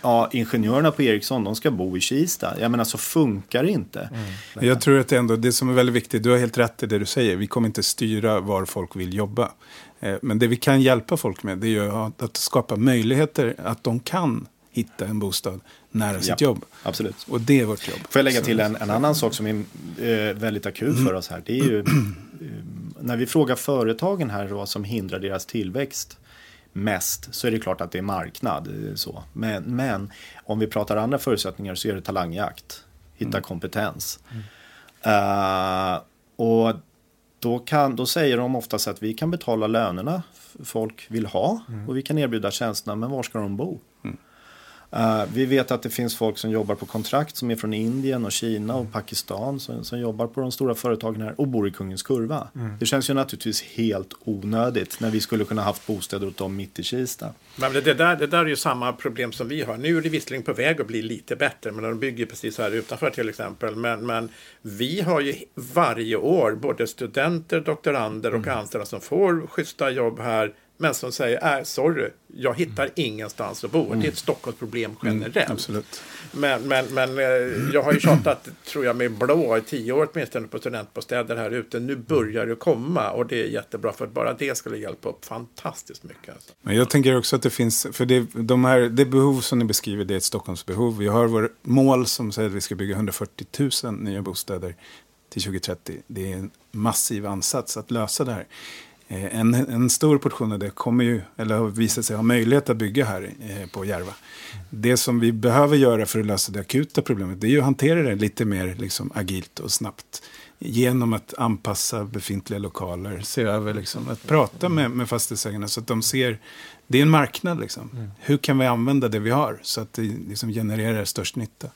[0.06, 2.60] ja, ingenjörerna på Ericsson, de ska bo i Kista.
[2.60, 4.00] Jag menar, så funkar det inte.
[4.00, 4.68] Mm.
[4.68, 6.86] Jag tror att det, ändå, det som är väldigt viktigt, du har helt rätt i
[6.86, 9.52] det du säger, vi kommer inte styra var folk vill jobba.
[10.00, 14.00] Eh, men det vi kan hjälpa folk med, det är att skapa möjligheter att de
[14.00, 15.60] kan hitta en bostad
[15.92, 16.66] nära sitt ja, jobb.
[16.84, 17.16] Absolut.
[17.30, 18.00] Och det är vårt jobb.
[18.10, 19.64] Får jag lägga till en, en annan sak som är
[20.00, 21.44] eh, väldigt akut för oss här.
[21.46, 21.86] Det är ju eh,
[23.00, 26.18] när vi frågar företagen här vad som hindrar deras tillväxt
[26.74, 28.68] mest så är det klart att det är marknad.
[28.68, 29.24] Eh, så.
[29.34, 30.12] Men, men
[30.44, 32.84] om vi pratar andra förutsättningar så är det talangjakt.
[33.14, 33.44] Hitta mm.
[33.44, 34.20] kompetens.
[34.32, 34.44] Mm.
[35.08, 36.02] Uh,
[36.36, 36.76] och
[37.40, 40.24] då, kan, då säger de oftast att vi kan betala lönerna
[40.64, 41.90] folk vill ha mm.
[41.90, 43.80] och vi kan erbjuda tjänsterna men var ska de bo?
[44.96, 48.26] Uh, vi vet att det finns folk som jobbar på kontrakt som är från Indien
[48.26, 51.72] och Kina och Pakistan som, som jobbar på de stora företagen här och bor i
[51.72, 52.48] Kungens Kurva.
[52.56, 52.78] Mm.
[52.80, 56.80] Det känns ju naturligtvis helt onödigt när vi skulle kunna haft bostäder åt dem mitt
[56.80, 57.30] i Kista.
[57.56, 59.78] Men det, där, det där är ju samma problem som vi har.
[59.78, 62.72] Nu är det visserligen på väg att bli lite bättre, men de bygger precis här
[62.72, 63.76] utanför till exempel.
[63.76, 64.30] Men, men
[64.62, 68.58] vi har ju varje år både studenter, doktorander och mm.
[68.58, 72.94] anställda som får schyssta jobb här men som säger, äh, sorry, jag hittar mm.
[72.96, 73.86] ingenstans att bo.
[73.86, 73.90] Mm.
[73.90, 74.16] Det är ett mm.
[74.16, 75.36] Stockholmsproblem mm, generellt.
[75.36, 76.02] Mm, absolut.
[76.32, 77.26] Men, men, men eh,
[77.74, 81.52] jag har ju tjatat, tror jag, med blå i tio år åtminstone på studentbostäder här
[81.52, 81.80] ute.
[81.80, 86.04] Nu börjar det komma och det är jättebra för bara det skulle hjälpa upp fantastiskt
[86.04, 86.34] mycket.
[86.34, 86.54] Alltså.
[86.62, 89.66] Men jag tänker också att det finns, för det, de här, det behov som ni
[89.66, 90.98] beskriver, det är ett Stockholmsbehov.
[90.98, 93.48] Vi har vårt mål som säger att vi ska bygga 140
[93.84, 94.76] 000 nya bostäder
[95.30, 96.02] till 2030.
[96.08, 98.46] Det är en massiv ansats att lösa det här.
[99.08, 102.70] Eh, en, en stor portion av det kommer ju, eller har visat sig ha möjlighet
[102.70, 104.14] att bygga här eh, på Järva.
[104.70, 107.64] Det som vi behöver göra för att lösa det akuta problemet, det är ju att
[107.64, 110.24] hantera det lite mer liksom, agilt och snabbt.
[110.60, 115.88] genom att anpassa befintliga lokaler, se över, liksom, att prata med, med fastighetsägarna så att
[115.88, 116.40] de ser,
[116.88, 117.90] det är en marknad liksom.
[117.94, 118.12] Mm.
[118.20, 121.68] Hur kan vi använda det vi har så att det liksom genererar störst nytta?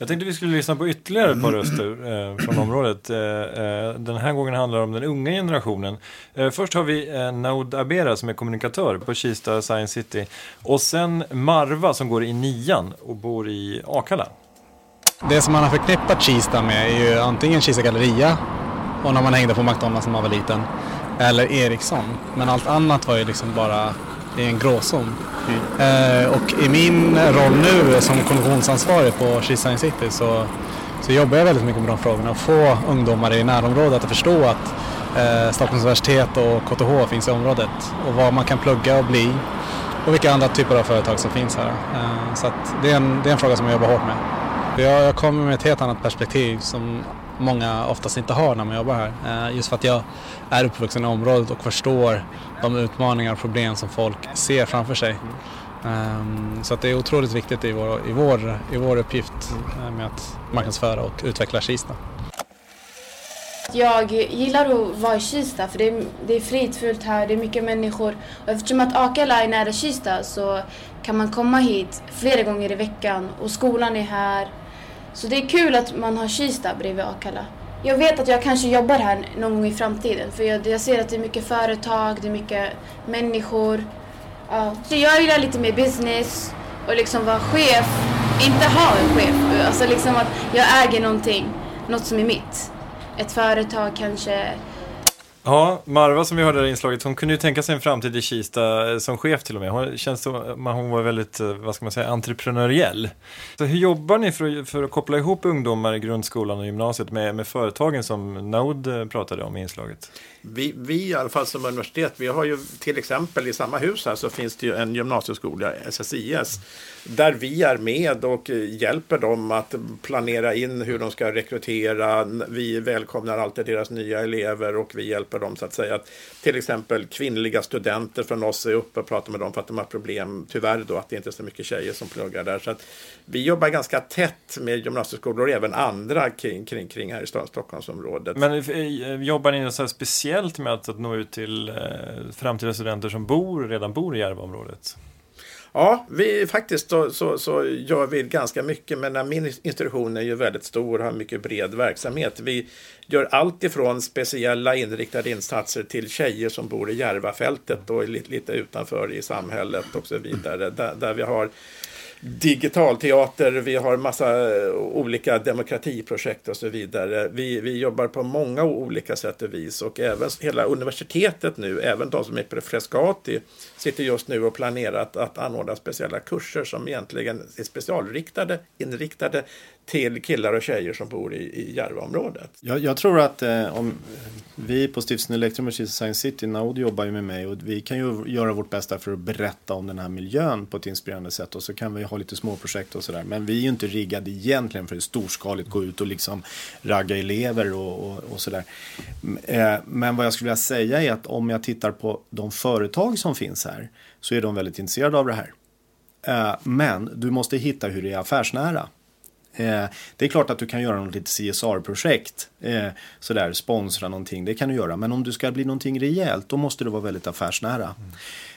[0.00, 3.10] Jag tänkte vi skulle lyssna på ytterligare ett par röster eh, från området.
[3.10, 5.96] Eh, eh, den här gången handlar det om den unga generationen.
[6.34, 10.26] Eh, först har vi eh, Naud Abera som är kommunikatör på Kista Science City.
[10.62, 14.28] Och sen Marva som går i nian och bor i Akalla.
[15.30, 18.38] Det som man har förknippat Kista med är ju antingen Kista Galleria
[19.04, 20.60] och när man hängde på McDonalds när man var liten.
[21.20, 22.04] Eller Ericsson.
[22.36, 23.94] Men allt annat var ju liksom bara
[24.38, 25.14] i en gråzon.
[25.48, 26.22] Mm.
[26.22, 30.44] Eh, och i min roll nu som kommunikationsansvarig på Kista City så,
[31.02, 34.44] så jobbar jag väldigt mycket med de frågorna och få ungdomar i närområdet att förstå
[34.44, 34.74] att
[35.16, 39.30] eh, Stockholms universitet och KTH finns i området och vad man kan plugga och bli
[40.06, 41.68] och vilka andra typer av företag som finns här.
[41.68, 42.46] Eh, så
[42.82, 44.16] det, är en, det är en fråga som jag jobbar hårt med.
[44.84, 47.02] Jag, jag kommer med ett helt annat perspektiv som
[47.38, 49.12] många oftast inte har när man jobbar här.
[49.48, 50.02] Eh, just för att jag
[50.50, 52.24] är uppvuxen i området och förstår
[52.62, 55.16] de utmaningar och problem som folk ser framför sig.
[55.84, 59.32] Ehm, så att det är otroligt viktigt i vår, i vår, i vår uppgift
[59.78, 61.94] eh, med att marknadsföra och utveckla Kista.
[63.72, 67.38] Jag gillar att vara i Kista för det är, det är fridfullt här, det är
[67.38, 68.16] mycket människor.
[68.44, 70.60] Och eftersom att Akalla är nära Kista så
[71.02, 74.48] kan man komma hit flera gånger i veckan och skolan är här.
[75.14, 77.46] Så det är kul att man har Kista bredvid Akalla.
[77.82, 81.00] Jag vet att jag kanske jobbar här någon gång i framtiden för jag, jag ser
[81.00, 82.72] att det är mycket företag, det är mycket
[83.06, 83.84] människor.
[84.50, 86.54] Ja, så jag gillar lite mer business
[86.86, 87.86] och liksom vara chef,
[88.46, 89.66] inte ha en chef.
[89.66, 91.46] Alltså liksom att jag äger någonting,
[91.88, 92.72] något som är mitt.
[93.16, 94.52] Ett företag kanske,
[95.48, 98.22] Ja, Marva som vi hörde i inslaget, hon kunde ju tänka sig en framtid i
[98.22, 99.70] Kista eh, som chef till och med.
[99.70, 103.08] Hon, känns så, eh, hon var väldigt, eh, vad ska man säga, entreprenöriell.
[103.58, 107.34] Så hur jobbar ni för, för att koppla ihop ungdomar i grundskolan och gymnasiet med,
[107.34, 110.10] med företagen som Naud pratade om i inslaget?
[110.40, 114.06] Vi, vi i alla fall som universitet, vi har ju till exempel i samma hus
[114.06, 116.60] här så finns det ju en gymnasieskola, SSIS,
[117.04, 122.24] där vi är med och hjälper dem att planera in hur de ska rekrytera.
[122.48, 125.94] Vi välkomnar alltid deras nya elever och vi hjälper dem så att säga.
[125.94, 126.10] Att
[126.42, 129.78] till exempel kvinnliga studenter från oss är uppe och pratar med dem för att de
[129.78, 132.58] har problem, tyvärr då, att det inte är så mycket tjejer som pluggar där.
[132.58, 132.86] Så att
[133.24, 138.36] vi jobbar ganska tätt med gymnasieskolor och även andra kring, kring, kring här i Stockholmsområdet.
[138.36, 141.74] Men jobbar ni så speciellt med att, att nå ut till eh,
[142.36, 144.96] framtida studenter som bor, redan bor i Järvaområdet?
[145.72, 150.34] Ja, vi, faktiskt så, så, så, gör vi ganska mycket, men min institution är ju
[150.34, 152.40] väldigt stor och har mycket bred verksamhet.
[152.40, 152.66] Vi
[153.06, 158.52] gör allt ifrån speciella inriktade insatser till tjejer som bor i Järvafältet och lite, lite
[158.52, 160.70] utanför i samhället och så vidare.
[160.70, 161.50] Där, där vi har
[162.20, 167.28] digitalteater, vi har massa eh, olika demokratiprojekt och så vidare.
[167.28, 172.10] Vi, vi jobbar på många olika sätt och vis och även hela universitetet nu, även
[172.10, 173.40] de som är på Frescati,
[173.76, 179.44] sitter just nu och planerar att, att anordna speciella kurser som egentligen är specialriktade, inriktade
[179.88, 182.50] till killar och tjejer som bor i, i Järvaområdet.
[182.60, 183.94] Jag, jag tror att eh, om
[184.54, 188.24] vi på Stiftelsen Elektrum Science City, Naud jobbar ju med mig och vi kan ju
[188.26, 191.62] göra vårt bästa för att berätta om den här miljön på ett inspirerande sätt och
[191.62, 193.24] så kan vi ha lite småprojekt och sådär.
[193.24, 196.42] Men vi är ju inte riggade egentligen för att storskaligt gå ut och liksom
[196.82, 198.64] ragga elever och, och, och sådär.
[199.42, 203.18] Eh, men vad jag skulle vilja säga är att om jag tittar på de företag
[203.18, 203.88] som finns här
[204.20, 205.52] så är de väldigt intresserade av det här.
[206.22, 208.88] Eh, men du måste hitta hur det är affärsnära.
[209.54, 209.84] Eh,
[210.16, 212.88] det är klart att du kan göra något litet CSR-projekt, eh,
[213.20, 214.96] sådär sponsra någonting, det kan du göra.
[214.96, 217.84] Men om du ska bli någonting rejält, då måste du vara väldigt affärsnära.
[217.84, 218.12] Mm.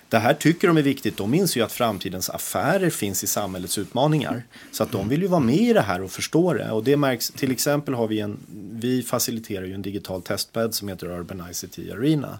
[0.09, 1.17] Det här tycker de är viktigt.
[1.17, 4.43] De minns ju att framtidens affärer finns i samhällets utmaningar.
[4.71, 6.71] Så att de vill ju vara med i det här och förstå det.
[6.71, 8.37] Och det märks, till exempel har vi en,
[8.71, 12.27] vi faciliterar ju en digital testbädd som heter Urban ICT Arena.
[12.27, 12.39] Mm.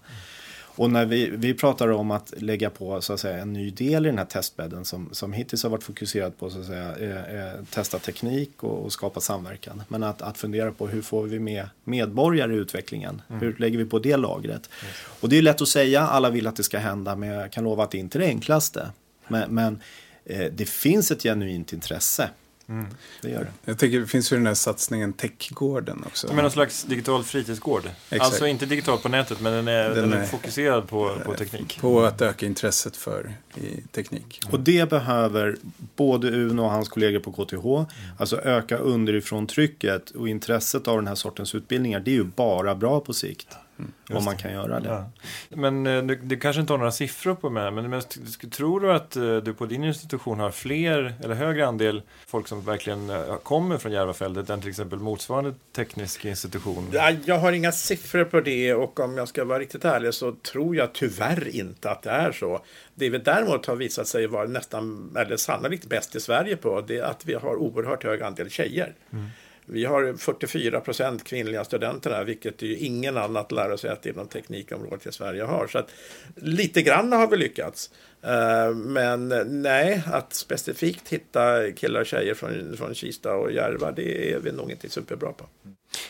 [0.82, 4.06] Och när vi, vi pratar om att lägga på så att säga, en ny del
[4.06, 7.36] i den här testbädden som, som hittills har varit fokuserad på så att säga, eh,
[7.36, 9.84] eh, testa teknik och, och, skapa samverkan.
[9.88, 13.22] Men att, att fundera på hur får vi med medborgare i utvecklingen?
[13.30, 13.42] Mm.
[13.42, 14.70] Hur lägger vi på det lagret?
[14.82, 14.94] Mm.
[15.20, 17.64] Och det är lätt att säga, alla vill att det ska hända, men jag kan
[17.64, 18.92] lova att det inte är det enklaste.
[19.28, 19.82] Men, men
[20.26, 22.30] eh, det finns ett genuint intresse.
[22.72, 22.88] Mm.
[23.22, 23.52] Det gör det.
[23.66, 26.28] Jag tycker det finns ju den här satsningen Techgården också.
[26.28, 27.86] Men någon slags digital fritidsgård?
[27.86, 28.22] Exakt.
[28.22, 31.78] Alltså inte digital på nätet men den är, den, den är, fokuserad på, på teknik?
[31.82, 34.40] På att öka intresset för i teknik.
[34.44, 34.54] Mm.
[34.54, 35.56] Och det behöver
[35.96, 37.86] både Uno och hans kollegor på KTH, mm.
[38.18, 42.00] alltså öka underifrån trycket och intresset av den här sortens utbildningar.
[42.00, 43.48] Det är ju bara bra på sikt.
[44.10, 44.90] Om man kan göra det.
[44.90, 45.10] Ja.
[45.50, 48.02] Men eh, du, du kanske inte har några siffror på mig, men, men
[48.52, 52.66] tror du att eh, du på din institution har fler eller högre andel folk som
[52.66, 56.90] verkligen eh, kommer från Järvafältet än till exempel motsvarande teknisk institution?
[56.92, 60.32] Ja, Jag har inga siffror på det och om jag ska vara riktigt ärlig så
[60.32, 62.62] tror jag tyvärr inte att det är så.
[62.96, 66.98] Det vi däremot har visat sig vara nästan, eller sannolikt bäst i Sverige på, det
[66.98, 68.94] är att vi har oerhört hög andel tjejer.
[69.66, 75.12] Vi har 44 procent kvinnliga studenter här, vilket ju ingen annat lärosäte inom teknikområdet i
[75.12, 75.68] Sverige har.
[75.68, 75.90] Så att
[76.36, 77.92] lite grann har vi lyckats.
[78.22, 79.28] Eh, men
[79.62, 84.52] nej, att specifikt hitta killar och tjejer från, från Kista och Järva, det är vi
[84.52, 85.46] nog inte superbra på.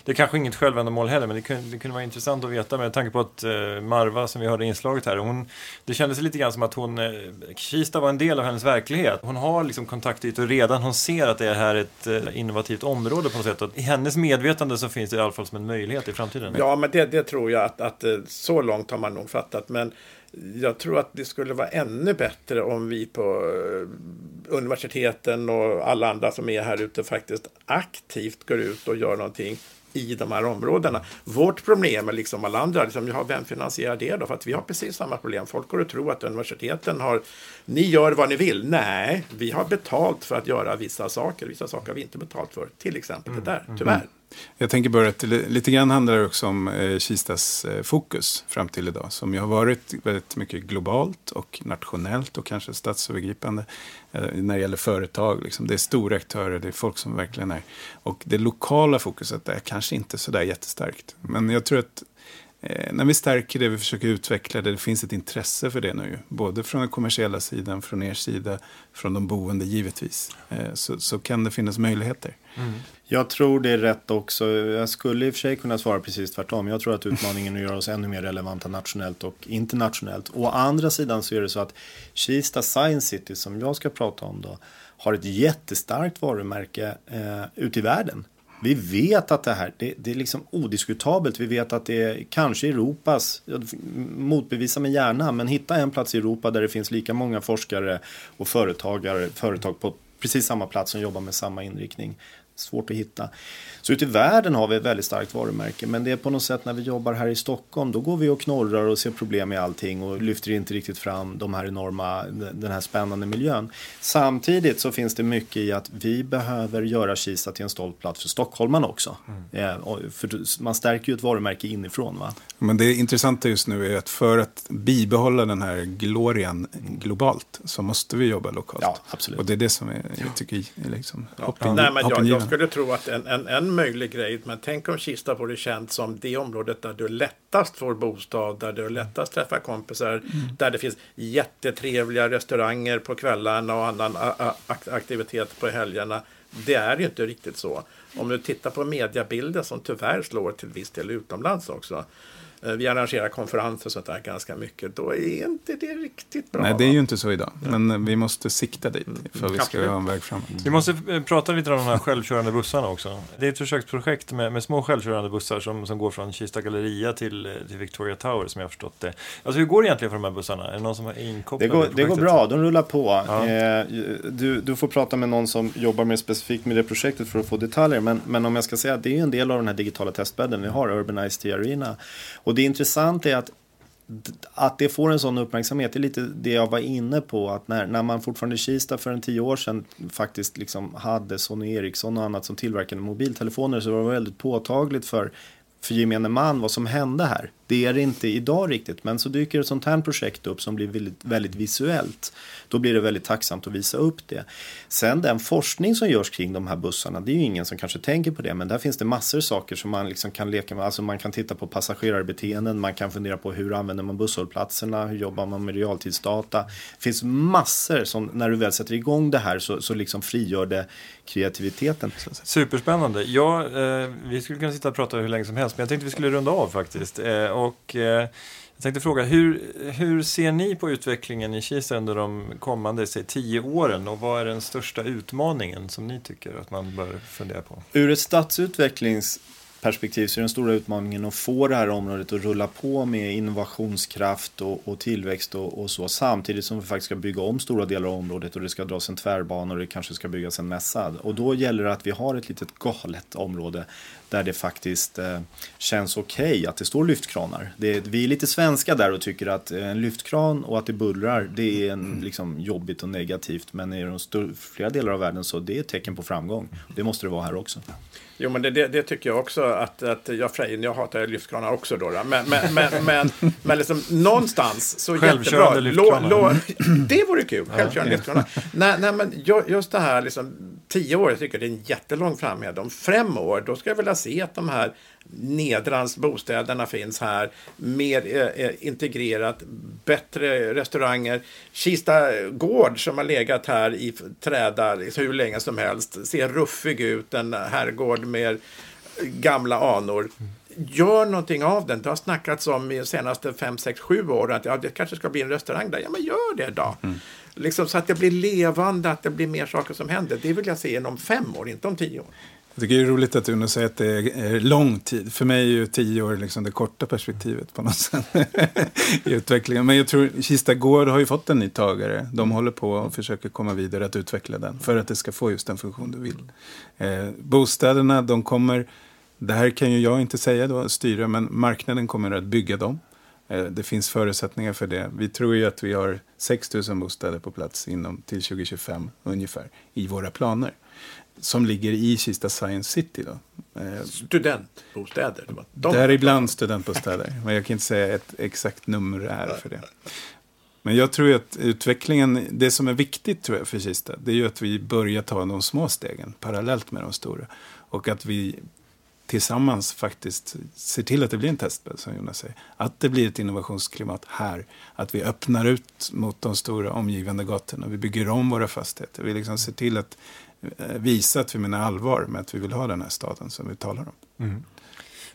[0.03, 2.77] Det är kanske inget självändamål heller, men det kunde, det kunde vara intressant att veta
[2.77, 5.49] med tanke på att eh, Marva, som vi hörde i inslaget här, hon,
[5.85, 7.11] det kändes lite grann som att hon, eh,
[7.55, 9.19] Kista var en del av hennes verklighet.
[9.21, 13.29] Hon har liksom kontaktytor redan, hon ser att det här är ett eh, innovativt område
[13.29, 13.61] på något sätt.
[13.61, 16.55] Och I hennes medvetande så finns det i alla fall som en möjlighet i framtiden.
[16.57, 19.69] Ja, men det, det tror jag att, att eh, så långt har man nog fattat.
[19.69, 19.91] Men
[20.61, 23.87] jag tror att det skulle vara ännu bättre om vi på eh,
[24.55, 29.57] universiteten och alla andra som är här ute faktiskt aktivt går ut och gör någonting
[29.93, 31.01] i de här områdena.
[31.23, 34.25] Vårt problem är liksom alla andra, liksom, ja, vem finansierar det då?
[34.25, 35.47] För att vi har precis samma problem.
[35.47, 37.21] Folk går och tror att universiteten har,
[37.65, 38.69] ni gör vad ni vill.
[38.69, 41.47] Nej, vi har betalt för att göra vissa saker.
[41.47, 42.69] Vissa saker har vi inte betalt för.
[42.77, 44.07] Till exempel det där, tyvärr.
[44.57, 48.69] Jag tänker bara att lite grann handlar det också om eh, Kistas eh, fokus fram
[48.69, 49.13] till idag.
[49.13, 53.65] Som ju har varit väldigt mycket globalt och nationellt och kanske statsövergripande.
[54.11, 55.67] Eh, när det gäller företag, liksom.
[55.67, 57.61] det är stora aktörer, det är folk som verkligen är.
[58.03, 61.15] Och det lokala fokuset är kanske inte sådär jättestarkt.
[61.21, 62.03] Men jag tror att
[62.63, 65.93] Eh, när vi stärker det, vi försöker utveckla det, det finns ett intresse för det
[65.93, 66.19] nu.
[66.27, 68.59] Både från den kommersiella sidan, från er sida,
[68.93, 70.35] från de boende givetvis.
[70.49, 72.35] Eh, så, så kan det finnas möjligheter.
[72.55, 72.73] Mm.
[73.05, 74.47] Jag tror det är rätt också.
[74.47, 76.67] Jag skulle i och för sig kunna svara precis tvärtom.
[76.67, 80.31] Jag tror att utmaningen är att göra oss ännu mer relevanta nationellt och internationellt.
[80.33, 81.73] Å andra sidan så är det så att
[82.13, 84.57] Kista Science City som jag ska prata om då
[84.97, 88.25] har ett jättestarkt varumärke eh, ute i världen.
[88.63, 91.39] Vi vet att det här, det, det är liksom odiskutabelt.
[91.39, 93.41] Vi vet att det är kanske Europas,
[94.15, 97.99] motbevisa mig gärna, men hitta en plats i Europa där det finns lika många forskare
[98.37, 102.15] och företagare, företag på precis samma plats som jobbar med samma inriktning.
[102.61, 103.29] Svårt att hitta.
[103.81, 105.87] Så ute i världen har vi ett väldigt starkt varumärke.
[105.87, 107.91] Men det är på något sätt när vi jobbar här i Stockholm.
[107.91, 110.03] Då går vi och knorrar och ser problem med allting.
[110.03, 113.69] Och lyfter inte riktigt fram de här enorma, den här spännande miljön.
[114.01, 118.21] Samtidigt så finns det mycket i att vi behöver göra Kista till en stolt plats
[118.21, 119.17] för stockholmarna också.
[119.51, 122.19] Eh, och för man stärker ju ett varumärke inifrån.
[122.19, 122.33] Va?
[122.57, 127.81] Men det intressanta just nu är att för att bibehålla den här glorian globalt så
[127.81, 128.83] måste vi jobba lokalt.
[128.83, 129.39] Ja, absolut.
[129.39, 131.45] Och det är det som är, jag tycker är liksom Ja.
[131.45, 132.49] hopping, Nej, men jag, jag.
[132.51, 136.19] Skulle tro att en, en, en möjlig grej, men tänk om Kista vore känt som
[136.19, 140.21] det området där du lättast får bostad, där du lättast träffar kompisar,
[140.57, 144.17] där det finns jättetrevliga restauranger på kvällarna och annan
[144.91, 146.21] aktivitet på helgerna.
[146.65, 147.83] Det är ju inte riktigt så.
[148.17, 152.05] Om du tittar på mediebilder som tyvärr slår till viss del utomlands också.
[152.63, 154.95] Eh, Vi arrangerar konferenser och sånt där ganska mycket.
[154.95, 156.61] Då är inte det riktigt bra.
[156.61, 157.51] Nej, det är ju inte så idag.
[157.69, 160.45] Men eh, vi måste sikta dit för att vi ska ha en väg framåt.
[160.63, 163.21] Vi måste eh, prata lite om de här självkörande bussarna också.
[163.39, 167.13] Det är ett försöksprojekt med, med små självkörande bussar som, som går från Kista galleria
[167.13, 169.13] till, till Victoria Tower som jag har förstått det.
[169.43, 170.67] Alltså hur går det egentligen för de här bussarna?
[170.67, 173.23] Är det någon som Det inkopplad går, i det går bra, de rullar på.
[173.27, 173.47] Ja.
[173.47, 173.85] Eh,
[174.31, 177.45] du, du får prata med någon som jobbar mer specifikt med det projektet för att
[177.45, 177.99] få detaljer.
[177.99, 180.11] Men, men om jag ska säga att det är en del av den här digitala
[180.11, 181.95] testbädden vi har, Urbanized T Arena.
[182.35, 183.51] Och och det intressanta är att
[184.53, 187.49] att det får en sån uppmärksamhet det är lite det jag var inne på.
[187.49, 191.39] Att när, när man fortfarande i Kista för en tio år sedan faktiskt liksom hade
[191.39, 195.31] Sony Ericsson och annat som tillverkade mobiltelefoner så var det väldigt påtagligt för,
[195.81, 197.51] för gemene man vad som hände här.
[197.71, 200.75] Det är det inte idag riktigt, men så dyker ett sånt här projekt upp som
[200.75, 202.33] blir väldigt, väldigt visuellt.
[202.67, 204.45] Då blir det väldigt tacksamt att visa upp det.
[204.87, 207.99] Sen den forskning som görs kring de här bussarna, det är ju ingen som kanske
[207.99, 210.75] tänker på det, men där finns det massor av saker som man liksom kan leka
[210.75, 210.85] med.
[210.85, 215.17] Alltså man kan titta på passagerarbeteenden, man kan fundera på hur använder man busshållplatserna, hur
[215.17, 216.61] jobbar man med realtidsdata.
[216.97, 220.65] Det finns massor som när du väl sätter igång det här så, så liksom frigör
[220.65, 220.85] det
[221.25, 222.11] kreativiteten.
[222.43, 223.23] Superspännande.
[223.23, 226.05] Ja, eh, vi skulle kunna sitta och prata hur länge som helst, men jag tänkte
[226.05, 227.19] vi skulle runda av faktiskt.
[227.19, 228.27] Eh, och eh,
[228.81, 233.23] jag tänkte fråga, hur, hur ser ni på utvecklingen i Kista under de kommande say,
[233.23, 234.07] tio åren?
[234.07, 237.83] Och vad är den största utmaningen som ni tycker att man bör fundera på?
[237.93, 238.19] Ur ett
[239.81, 243.33] perspektiv så är den stora utmaningen att få det här området att rulla på med
[243.33, 247.85] innovationskraft och, och tillväxt och, och, så samtidigt som vi faktiskt ska bygga om stora
[247.85, 250.67] delar av området och det ska dras en tvärbana och det kanske ska byggas en
[250.67, 251.13] mässa.
[251.21, 253.85] Och då gäller det att vi har ett litet galet område
[254.29, 255.39] där det faktiskt eh,
[255.77, 257.73] känns okej okay att det står lyftkranar.
[257.77, 261.49] Det, vi är lite svenska där och tycker att en lyftkran och att det bullrar
[261.55, 265.59] det är en, liksom, jobbigt och negativt men i de flera delar av världen så
[265.59, 266.69] det är ett tecken på framgång.
[266.95, 267.79] Det måste det vara här också.
[268.43, 271.71] Jo, men det, det, det, tycker jag också att, att jag, Frejen, jag hatar lyftkranar
[271.71, 272.09] också då.
[272.25, 273.31] Men, men, men, men,
[273.63, 275.73] men liksom, någonstans så jättebra.
[275.79, 276.53] Lå, lå,
[277.07, 278.45] det vore kul, självkörande ja, lyftkranar.
[278.73, 279.33] Nej, nej, men
[279.67, 280.53] just det här, liksom,
[280.87, 282.79] tio år, jag tycker det är en jättelång framhed.
[282.79, 284.93] Om fem år, då ska jag vilja se att de här
[285.39, 289.63] nedrans bostäderna finns här, mer eh, eh, integrerat,
[290.05, 291.41] bättre restauranger.
[291.71, 297.33] Kista gård som har legat här i träda hur länge som helst, ser ruffig ut,
[297.33, 298.59] en herrgård med
[299.23, 300.29] gamla anor.
[300.75, 302.01] Gör någonting av den.
[302.01, 305.15] Det har snackats om i de senaste fem, sex, sju åren att ja, det kanske
[305.15, 305.99] ska bli en restaurang där.
[305.99, 306.95] Ja, men gör det då.
[307.01, 307.19] Mm.
[307.53, 310.39] Liksom så att det blir levande, att det blir mer saker som händer.
[310.41, 312.27] Det vill jag se inom fem år, inte om tio år.
[312.75, 315.33] Jag tycker det är roligt att Uno säger att det är lång tid.
[315.33, 318.25] För mig är ju tio år liksom det korta perspektivet på något sätt
[319.25, 319.85] i utvecklingen.
[319.85, 322.27] Men jag tror Kista Gård har ju fått en ny tagare.
[322.33, 325.51] De håller på och försöker komma vidare att utveckla den för att det ska få
[325.51, 326.51] just den funktion du vill.
[326.97, 328.87] Eh, bostäderna, de kommer,
[329.41, 332.99] det här kan ju jag inte säga då, styra, men marknaden kommer att bygga dem.
[333.47, 335.11] Eh, det finns förutsättningar för det.
[335.17, 339.69] Vi tror ju att vi har 6 000 bostäder på plats inom till 2025 ungefär
[339.93, 340.73] i våra planer
[341.39, 343.23] som ligger i Kista Science City.
[343.23, 343.39] Då.
[343.81, 345.45] Eh, studentbostäder?
[345.73, 345.93] De...
[345.93, 347.33] Däribland studentbostäder.
[347.45, 349.81] Men jag kan inte säga ett exakt nummer är för det.
[350.81, 354.35] Men jag tror att utvecklingen, det som är viktigt tror jag för Kista, det är
[354.35, 357.45] ju att vi börjar ta de små stegen parallellt med de stora.
[357.89, 358.55] Och att vi
[359.31, 362.55] tillsammans faktiskt ser till att det blir en testbädd, som Jonas säger.
[362.77, 364.65] Att det blir ett innovationsklimat här.
[364.95, 367.87] Att vi öppnar ut mot de stora omgivande gatorna.
[367.87, 369.23] Vi bygger om våra fastigheter.
[369.23, 370.17] Vi liksom ser till att
[370.77, 373.69] Eh, visa att vi menar allvar med att vi vill ha den här staden som
[373.69, 374.45] vi talar om.
[374.45, 374.63] Mm.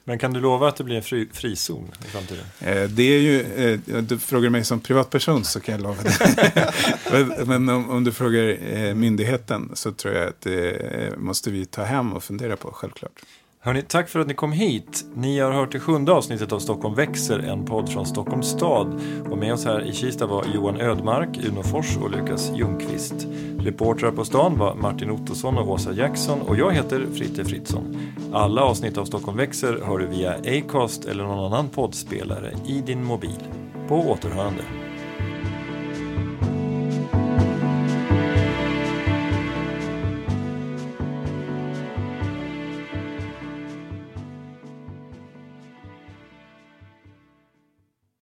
[0.04, 2.44] Men kan du lova att det blir en fri, frizon i framtiden?
[2.60, 7.44] Eh, det är ju, eh, du frågar mig som privatperson så kan jag lova det.
[7.46, 12.12] Men om, om, du frågar myndigheten så tror jag att det måste vi ta hem
[12.12, 13.22] och fundera på, självklart.
[13.66, 15.04] Hörni, tack för att ni kom hit.
[15.14, 19.00] Ni har hört det sjunde avsnittet av Stockholm växer, en podd från Stockholms stad.
[19.30, 23.14] Och med oss här i Kista var Johan Ödmark, Uno Fors och Lukas Ljungqvist.
[23.58, 27.96] Reportrar på stan var Martin Ottosson och Åsa Jackson och jag heter Fritte Fritzson.
[28.32, 33.04] Alla avsnitt av Stockholm växer hör du via Acast eller någon annan poddspelare i din
[33.04, 33.42] mobil.
[33.88, 34.62] På återhörande.